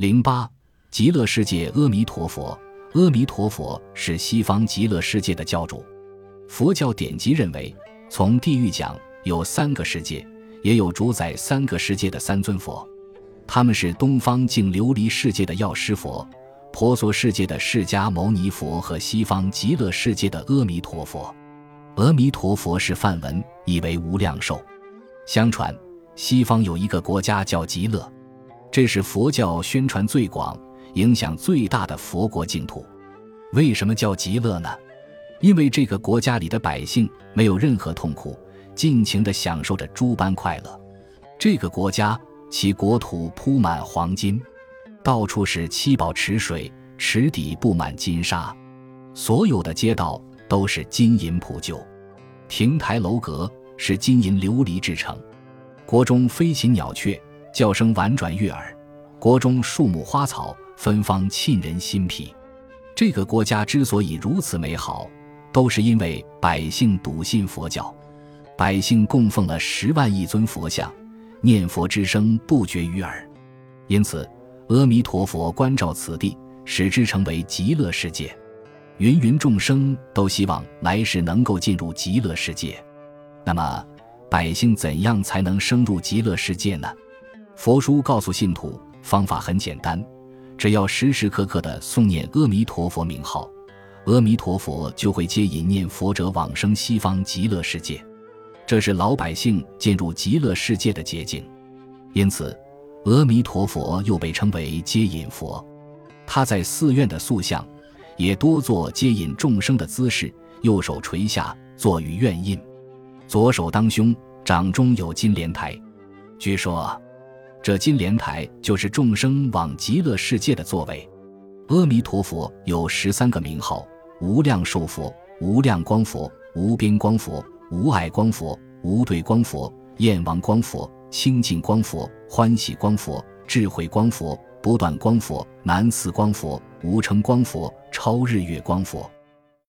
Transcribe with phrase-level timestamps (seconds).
[0.00, 0.48] 零八，
[0.90, 2.58] 极乐世界阿弥陀佛。
[2.94, 5.84] 阿弥陀佛是西方极乐世界的教主。
[6.48, 7.76] 佛教典籍认为，
[8.08, 10.26] 从地狱讲有三个世界，
[10.62, 12.88] 也有主宰三个世界的三尊佛，
[13.46, 16.26] 他们是东方净琉璃世界的药师佛、
[16.72, 21.30] 婆娑世界的释迦牟尼佛和西方极乐世界的阿弥陀佛。
[21.96, 24.58] 阿弥陀佛是梵文，意为无量寿。
[25.26, 25.76] 相传，
[26.16, 28.10] 西方有一个国家叫极乐，
[28.70, 30.58] 这是佛教宣传最广。
[30.94, 32.84] 影响最大的佛国净土，
[33.52, 34.68] 为什么叫极乐呢？
[35.40, 38.36] 因为这个国家里的百姓没有任何痛苦，
[38.74, 40.80] 尽情地享受着诸般快乐。
[41.38, 44.42] 这个国家其国土铺满黄金，
[45.04, 48.52] 到处是七宝池水，池底布满金沙，
[49.14, 51.80] 所有的街道都是金银铺就，
[52.48, 55.16] 亭台楼阁是金银琉璃制成。
[55.86, 57.20] 国中飞禽鸟雀，
[57.52, 58.60] 叫声婉转悦耳；
[59.18, 60.56] 国中树木花草。
[60.76, 62.34] 芬芳沁人心脾，
[62.94, 65.06] 这个国家之所以如此美好，
[65.52, 67.94] 都是因为百姓笃信佛教，
[68.56, 70.90] 百姓供奉了十万亿尊佛像，
[71.42, 73.28] 念佛之声不绝于耳，
[73.88, 74.26] 因此
[74.68, 76.34] 阿弥陀佛关照此地，
[76.64, 78.34] 使之成为极乐世界。
[78.96, 82.82] 芸芸众生都希望来世能够进入极乐世界，
[83.44, 83.84] 那么
[84.30, 86.88] 百姓怎样才能升入极乐世界呢？
[87.60, 90.02] 佛书告诉信徒，方法很简单。
[90.56, 93.50] 只要时时刻刻的诵念阿弥陀佛名号，
[94.06, 98.02] 阿弥陀佛就会接引念佛者往生西方极乐世界，
[98.66, 101.46] 这是老百姓进入极乐世界的捷径。
[102.14, 102.58] 因此，
[103.04, 105.62] 阿弥陀佛又被称为接引佛。
[106.26, 107.62] 他在寺院的塑像
[108.16, 112.58] 也多做接引众生的姿势，右手垂下坐于院印，
[113.28, 114.16] 左手当胸，
[114.46, 115.78] 掌中有金莲台。
[116.38, 116.98] 据说。
[117.62, 121.06] 这金莲台就是众生往极乐世界的座位。
[121.68, 123.86] 阿弥陀佛有十三个名号：
[124.20, 139.08] 无量寿佛、无量光佛、无边光佛、无碍光佛、无对光佛、焰王光佛、清净光佛、欢喜光佛、智慧光佛、不断光佛、南慈光佛、无称光佛、超日月光佛。